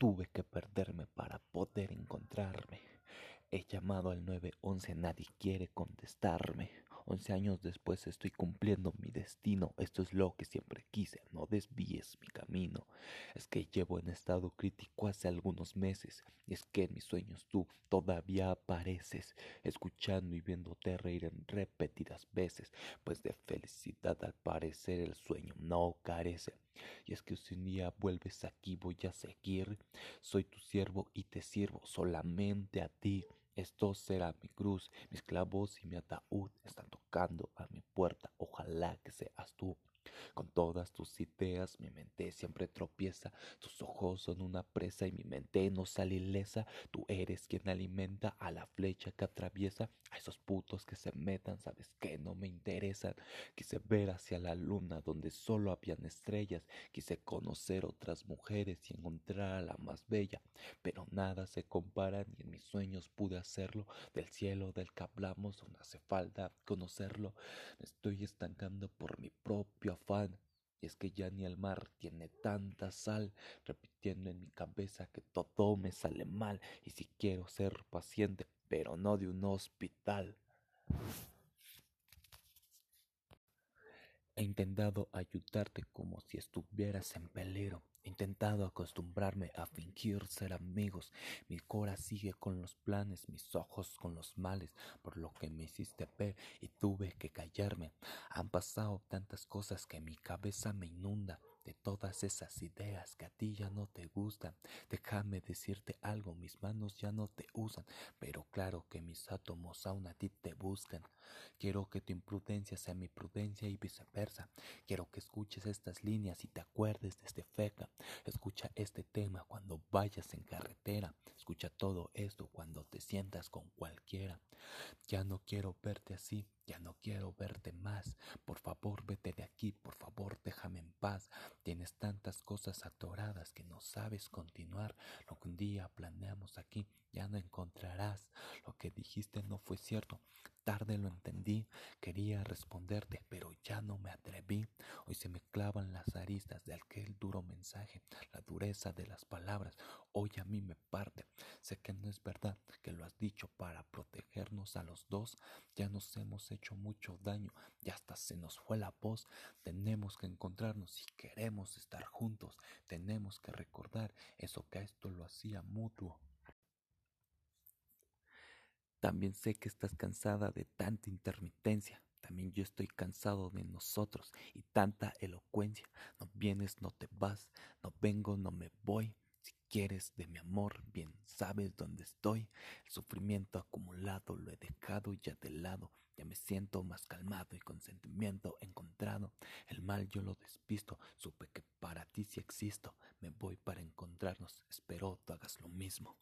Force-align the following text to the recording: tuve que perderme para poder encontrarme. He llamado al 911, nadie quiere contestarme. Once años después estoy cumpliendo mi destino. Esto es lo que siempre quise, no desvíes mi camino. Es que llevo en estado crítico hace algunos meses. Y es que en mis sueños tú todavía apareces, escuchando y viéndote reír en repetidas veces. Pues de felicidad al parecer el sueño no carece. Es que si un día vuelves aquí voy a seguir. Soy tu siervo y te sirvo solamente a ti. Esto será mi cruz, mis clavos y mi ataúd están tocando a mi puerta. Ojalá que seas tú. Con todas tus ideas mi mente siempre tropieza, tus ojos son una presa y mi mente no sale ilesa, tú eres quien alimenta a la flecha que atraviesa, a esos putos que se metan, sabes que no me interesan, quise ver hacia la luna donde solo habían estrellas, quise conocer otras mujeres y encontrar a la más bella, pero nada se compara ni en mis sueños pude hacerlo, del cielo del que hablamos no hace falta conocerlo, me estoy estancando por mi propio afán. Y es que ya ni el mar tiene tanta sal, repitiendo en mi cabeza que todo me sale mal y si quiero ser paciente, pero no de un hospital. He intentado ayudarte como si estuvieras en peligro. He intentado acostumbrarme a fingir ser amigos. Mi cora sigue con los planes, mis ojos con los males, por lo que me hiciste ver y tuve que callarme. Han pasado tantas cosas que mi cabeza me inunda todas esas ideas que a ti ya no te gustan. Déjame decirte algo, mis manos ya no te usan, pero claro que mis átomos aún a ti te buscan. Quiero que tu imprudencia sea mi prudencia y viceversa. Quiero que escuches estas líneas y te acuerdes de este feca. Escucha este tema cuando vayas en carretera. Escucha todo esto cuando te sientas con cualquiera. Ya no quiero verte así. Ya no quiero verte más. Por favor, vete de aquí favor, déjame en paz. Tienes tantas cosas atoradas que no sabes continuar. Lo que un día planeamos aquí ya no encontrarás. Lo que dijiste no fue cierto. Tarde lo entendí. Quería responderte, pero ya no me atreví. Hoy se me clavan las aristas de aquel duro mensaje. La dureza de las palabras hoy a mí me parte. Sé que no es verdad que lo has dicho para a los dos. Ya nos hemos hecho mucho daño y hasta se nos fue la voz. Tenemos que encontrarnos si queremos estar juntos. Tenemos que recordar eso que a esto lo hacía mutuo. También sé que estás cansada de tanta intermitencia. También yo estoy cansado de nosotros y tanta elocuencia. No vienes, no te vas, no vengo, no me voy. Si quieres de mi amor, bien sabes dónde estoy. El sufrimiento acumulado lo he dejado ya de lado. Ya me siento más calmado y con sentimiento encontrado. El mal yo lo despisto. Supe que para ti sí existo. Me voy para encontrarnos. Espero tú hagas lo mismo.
tuve 0.00 0.30
que 0.32 0.42
perderme 0.42 1.06
para 1.08 1.38
poder 1.52 1.92
encontrarme. 1.92 2.80
He 3.50 3.66
llamado 3.68 4.08
al 4.10 4.24
911, 4.24 4.94
nadie 4.94 5.26
quiere 5.38 5.68
contestarme. 5.68 6.70
Once 7.04 7.30
años 7.34 7.60
después 7.60 8.06
estoy 8.06 8.30
cumpliendo 8.30 8.94
mi 8.96 9.10
destino. 9.10 9.74
Esto 9.76 10.00
es 10.00 10.14
lo 10.14 10.34
que 10.36 10.46
siempre 10.46 10.86
quise, 10.90 11.20
no 11.32 11.44
desvíes 11.44 12.16
mi 12.18 12.28
camino. 12.28 12.86
Es 13.34 13.46
que 13.46 13.66
llevo 13.66 13.98
en 13.98 14.08
estado 14.08 14.48
crítico 14.56 15.06
hace 15.06 15.28
algunos 15.28 15.76
meses. 15.76 16.24
Y 16.46 16.54
es 16.54 16.64
que 16.64 16.84
en 16.84 16.94
mis 16.94 17.04
sueños 17.04 17.46
tú 17.46 17.68
todavía 17.90 18.52
apareces, 18.52 19.36
escuchando 19.62 20.34
y 20.34 20.40
viéndote 20.40 20.96
reír 20.96 21.26
en 21.26 21.44
repetidas 21.46 22.26
veces. 22.32 22.72
Pues 23.04 23.22
de 23.22 23.34
felicidad 23.34 24.16
al 24.24 24.32
parecer 24.32 25.00
el 25.00 25.14
sueño 25.14 25.52
no 25.58 25.98
carece. 26.02 26.54
Es 27.10 27.22
que 27.22 27.36
si 27.36 27.54
un 27.54 27.64
día 27.64 27.92
vuelves 27.98 28.44
aquí 28.44 28.76
voy 28.76 28.96
a 29.08 29.12
seguir. 29.12 29.76
Soy 30.20 30.44
tu 30.44 30.60
siervo 30.60 31.10
y 31.12 31.24
te 31.24 31.42
sirvo 31.42 31.80
solamente 31.84 32.80
a 32.82 32.88
ti. 32.88 33.26
Esto 33.56 33.94
será 33.94 34.32
mi 34.40 34.48
cruz, 34.48 34.92
mis 35.10 35.20
clavos 35.22 35.82
y 35.82 35.88
mi 35.88 35.96
ataúd 35.96 36.52
están 36.62 36.88
tocando 36.88 37.50
a 37.56 37.66
mi 37.66 37.82
puerta. 37.82 38.30
Ojalá 38.38 38.96
que 39.02 39.10
seas 39.10 39.52
tú. 39.56 39.76
Con 40.40 40.48
todas 40.52 40.90
tus 40.90 41.20
ideas 41.20 41.78
mi 41.80 41.90
mente 41.90 42.32
siempre 42.32 42.66
tropieza, 42.66 43.30
tus 43.58 43.82
ojos 43.82 44.22
son 44.22 44.40
una 44.40 44.62
presa 44.62 45.06
y 45.06 45.12
mi 45.12 45.22
mente 45.24 45.70
no 45.70 45.84
sale 45.84 46.14
ilesa, 46.14 46.66
tú 46.90 47.04
eres 47.08 47.46
quien 47.46 47.68
alimenta 47.68 48.30
a 48.38 48.50
la 48.50 48.66
flecha 48.66 49.12
que 49.12 49.26
atraviesa, 49.26 49.90
a 50.10 50.16
esos 50.16 50.38
putos 50.38 50.86
que 50.86 50.96
se 50.96 51.12
metan, 51.12 51.58
sabes 51.58 51.92
que 52.00 52.16
no 52.16 52.34
me 52.34 52.48
interesan, 52.48 53.14
quise 53.54 53.80
ver 53.84 54.08
hacia 54.08 54.38
la 54.38 54.54
luna 54.54 55.02
donde 55.02 55.30
solo 55.30 55.72
habían 55.72 56.06
estrellas, 56.06 56.66
quise 56.90 57.18
conocer 57.18 57.84
otras 57.84 58.24
mujeres 58.24 58.90
y 58.90 58.94
encontrar 58.94 59.58
a 59.58 59.60
la 59.60 59.76
más 59.76 60.06
bella, 60.08 60.40
pero 60.80 61.06
nada 61.10 61.46
se 61.46 61.64
compara 61.64 62.24
ni 62.24 62.44
en 62.44 62.50
mis 62.50 62.62
sueños 62.62 63.10
pude 63.10 63.36
hacerlo, 63.36 63.86
del 64.14 64.30
cielo 64.30 64.72
del 64.72 64.90
que 64.92 65.04
hablamos 65.04 65.62
no 65.68 65.78
hace 65.80 65.98
falta 65.98 66.50
conocerlo, 66.64 67.34
me 67.78 67.84
estoy 67.84 68.24
estancando 68.24 68.88
por 68.88 69.18
mi 69.20 69.28
propio 69.28 69.92
afán. 69.92 70.29
Y 70.80 70.86
es 70.86 70.96
que 70.96 71.10
ya 71.10 71.30
ni 71.30 71.44
el 71.44 71.56
mar 71.56 71.88
tiene 71.98 72.28
tanta 72.28 72.90
sal, 72.90 73.32
repitiendo 73.64 74.30
en 74.30 74.40
mi 74.40 74.48
cabeza 74.48 75.06
que 75.12 75.20
todo 75.20 75.76
me 75.76 75.92
sale 75.92 76.24
mal 76.24 76.60
y 76.84 76.90
si 76.90 77.06
quiero 77.18 77.46
ser 77.48 77.84
paciente, 77.90 78.46
pero 78.68 78.96
no 78.96 79.18
de 79.18 79.28
un 79.28 79.44
hospital. 79.44 80.36
He 84.36 84.42
intentado 84.42 85.10
ayudarte 85.12 85.84
como 85.92 86.20
si 86.22 86.38
estuvieras 86.38 87.14
en 87.14 87.28
peligro. 87.28 87.82
He 88.02 88.08
intentado 88.08 88.64
acostumbrarme 88.64 89.50
a 89.54 89.66
fingir 89.66 90.26
ser 90.28 90.54
amigos. 90.54 91.12
Mi 91.48 91.58
cora 91.58 91.98
sigue 91.98 92.32
con 92.32 92.58
los 92.62 92.74
planes, 92.74 93.28
mis 93.28 93.54
ojos 93.54 93.98
con 93.98 94.14
los 94.14 94.38
males, 94.38 94.74
por 95.02 95.18
lo 95.18 95.34
que 95.34 95.50
me 95.50 95.64
hiciste 95.64 96.08
ver 96.16 96.36
y 96.62 96.68
tuve 96.68 97.12
que 97.18 97.28
callarme. 97.28 97.92
Han 98.40 98.48
pasado 98.48 99.02
tantas 99.06 99.44
cosas 99.44 99.86
que 99.86 100.00
mi 100.00 100.16
cabeza 100.16 100.72
me 100.72 100.86
inunda 100.86 101.42
todas 101.74 102.24
esas 102.24 102.62
ideas 102.62 103.16
que 103.16 103.26
a 103.26 103.30
ti 103.30 103.54
ya 103.54 103.70
no 103.70 103.86
te 103.86 104.06
gustan. 104.06 104.54
Déjame 104.88 105.40
decirte 105.40 105.98
algo, 106.02 106.34
mis 106.34 106.60
manos 106.62 106.96
ya 106.96 107.12
no 107.12 107.28
te 107.28 107.46
usan, 107.52 107.84
pero 108.18 108.46
claro 108.50 108.86
que 108.88 109.00
mis 109.00 109.30
átomos 109.30 109.86
aún 109.86 110.06
a 110.06 110.14
ti 110.14 110.30
te 110.30 110.54
buscan. 110.54 111.02
Quiero 111.58 111.88
que 111.88 112.00
tu 112.00 112.12
imprudencia 112.12 112.76
sea 112.76 112.94
mi 112.94 113.08
prudencia 113.08 113.68
y 113.68 113.76
viceversa. 113.76 114.50
Quiero 114.86 115.08
que 115.10 115.20
escuches 115.20 115.66
estas 115.66 116.02
líneas 116.02 116.44
y 116.44 116.48
te 116.48 116.60
acuerdes 116.60 117.20
de 117.20 117.26
este 117.26 117.44
feca. 117.44 117.88
Escucha 118.24 118.70
este 118.74 119.04
tema 119.04 119.44
cuando 119.44 119.80
vayas 119.90 120.32
en 120.34 120.42
carretera. 120.42 121.14
Escucha 121.36 121.70
todo 121.70 122.10
esto 122.14 122.48
cuando 122.48 122.84
te 122.84 123.00
sientas 123.00 123.48
con 123.48 123.68
cualquiera. 123.76 124.40
Ya 125.06 125.24
no 125.24 125.40
quiero 125.46 125.76
verte 125.82 126.14
así. 126.14 126.46
Ya 126.66 126.78
no 126.78 126.96
quiero 127.02 127.34
verte 127.36 127.72
más. 127.72 128.16
Por 128.44 128.58
favor, 128.58 129.04
vete 129.04 129.32
de 129.32 129.42
aquí 129.42 129.74
favor, 130.00 130.38
déjame 130.44 130.80
en 130.80 130.92
paz. 130.98 131.28
Tienes 131.70 131.94
tantas 131.94 132.42
cosas 132.42 132.84
atoradas 132.84 133.52
que 133.52 133.62
no 133.62 133.80
sabes 133.80 134.28
continuar. 134.28 134.96
Lo 135.28 135.38
que 135.38 135.46
un 135.50 135.56
día 135.56 135.88
planeamos 135.94 136.58
aquí 136.58 136.84
ya 137.12 137.28
no 137.28 137.38
encontrarás. 137.38 138.28
Lo 138.66 138.76
que 138.76 138.90
dijiste 138.90 139.44
no 139.44 139.56
fue 139.56 139.76
cierto. 139.76 140.20
Tarde 140.64 140.98
lo 140.98 141.06
entendí. 141.06 141.68
Quería 142.00 142.42
responderte, 142.42 143.22
pero 143.28 143.52
ya 143.62 143.82
no 143.82 143.98
me 143.98 144.10
atreví. 144.10 144.66
Hoy 145.06 145.14
se 145.14 145.28
me 145.28 145.42
clavan 145.52 145.92
las 145.92 146.16
aristas 146.16 146.64
de 146.64 146.74
aquel 146.74 147.16
duro 147.20 147.40
mensaje. 147.42 148.02
La 148.32 148.40
dureza 148.40 148.92
de 148.92 149.06
las 149.06 149.24
palabras 149.24 149.76
hoy 150.10 150.30
a 150.40 150.44
mí 150.44 150.60
me 150.60 150.74
parte. 150.74 151.26
Sé 151.60 151.76
que 151.76 151.92
no 151.92 152.08
es 152.08 152.20
verdad 152.20 152.58
que 152.82 152.90
lo 152.90 153.04
has 153.04 153.16
dicho 153.16 153.46
para 153.56 153.84
a 154.76 154.82
los 154.82 155.06
dos. 155.08 155.38
Ya 155.74 155.88
nos 155.88 156.16
hemos 156.16 156.50
hecho 156.50 156.76
mucho 156.76 157.18
daño 157.22 157.52
y 157.82 157.90
hasta 157.90 158.16
se 158.16 158.36
nos 158.36 158.58
fue 158.58 158.76
la 158.78 158.94
voz. 159.00 159.28
Tenemos 159.62 160.16
que 160.16 160.26
encontrarnos 160.26 160.90
si 160.90 161.04
queremos 161.16 161.76
estar 161.76 162.04
juntos. 162.04 162.58
Tenemos 162.86 163.40
que 163.40 163.52
recordar 163.52 164.14
eso 164.38 164.66
que 164.70 164.80
a 164.80 164.82
esto 164.82 165.10
lo 165.10 165.24
hacía 165.24 165.62
mutuo. 165.62 166.20
También 169.00 169.32
sé 169.32 169.54
que 169.54 169.68
estás 169.68 169.94
cansada 169.94 170.50
de 170.50 170.66
tanta 170.76 171.08
intermitencia. 171.08 172.02
También 172.20 172.52
yo 172.52 172.62
estoy 172.62 172.86
cansado 172.86 173.48
de 173.50 173.64
nosotros 173.64 174.30
y 174.54 174.62
tanta 174.72 175.14
elocuencia. 175.20 175.88
No 176.18 176.30
vienes, 176.34 176.80
no 176.82 176.90
te 176.90 177.08
vas, 177.12 177.48
no 177.82 177.94
vengo, 178.00 178.36
no 178.36 178.50
me 178.50 178.70
voy. 178.82 179.16
Si 179.40 179.54
quieres 179.68 180.12
de 180.16 180.26
mi 180.26 180.38
amor, 180.38 180.82
bien 180.92 181.12
sabes 181.24 181.76
dónde 181.76 182.04
estoy. 182.04 182.48
El 182.84 182.92
sufrimiento 182.92 183.58
acumulado 183.58 184.36
lo 184.36 184.50
he 184.52 184.56
dejado 184.56 185.14
ya 185.14 185.36
de 185.40 185.50
lado. 185.50 185.92
Ya 186.16 186.24
me 186.24 186.34
siento 186.34 186.82
más 186.82 187.06
calmado 187.06 187.56
y 187.56 187.60
con 187.60 187.80
sentimiento 187.80 188.56
encontrado. 188.60 189.32
El 189.68 189.80
mal 189.80 190.08
yo 190.10 190.20
lo 190.22 190.34
despisto. 190.34 190.98
Supe 191.16 191.48
que 191.52 191.62
para 191.78 192.04
ti 192.04 192.24
sí 192.24 192.40
existo. 192.40 192.94
Me 193.20 193.30
voy 193.30 193.56
para 193.56 193.80
encontrarnos. 193.80 194.62
Espero 194.68 195.18
tú 195.24 195.32
hagas 195.32 195.58
lo 195.60 195.68
mismo. 195.68 196.16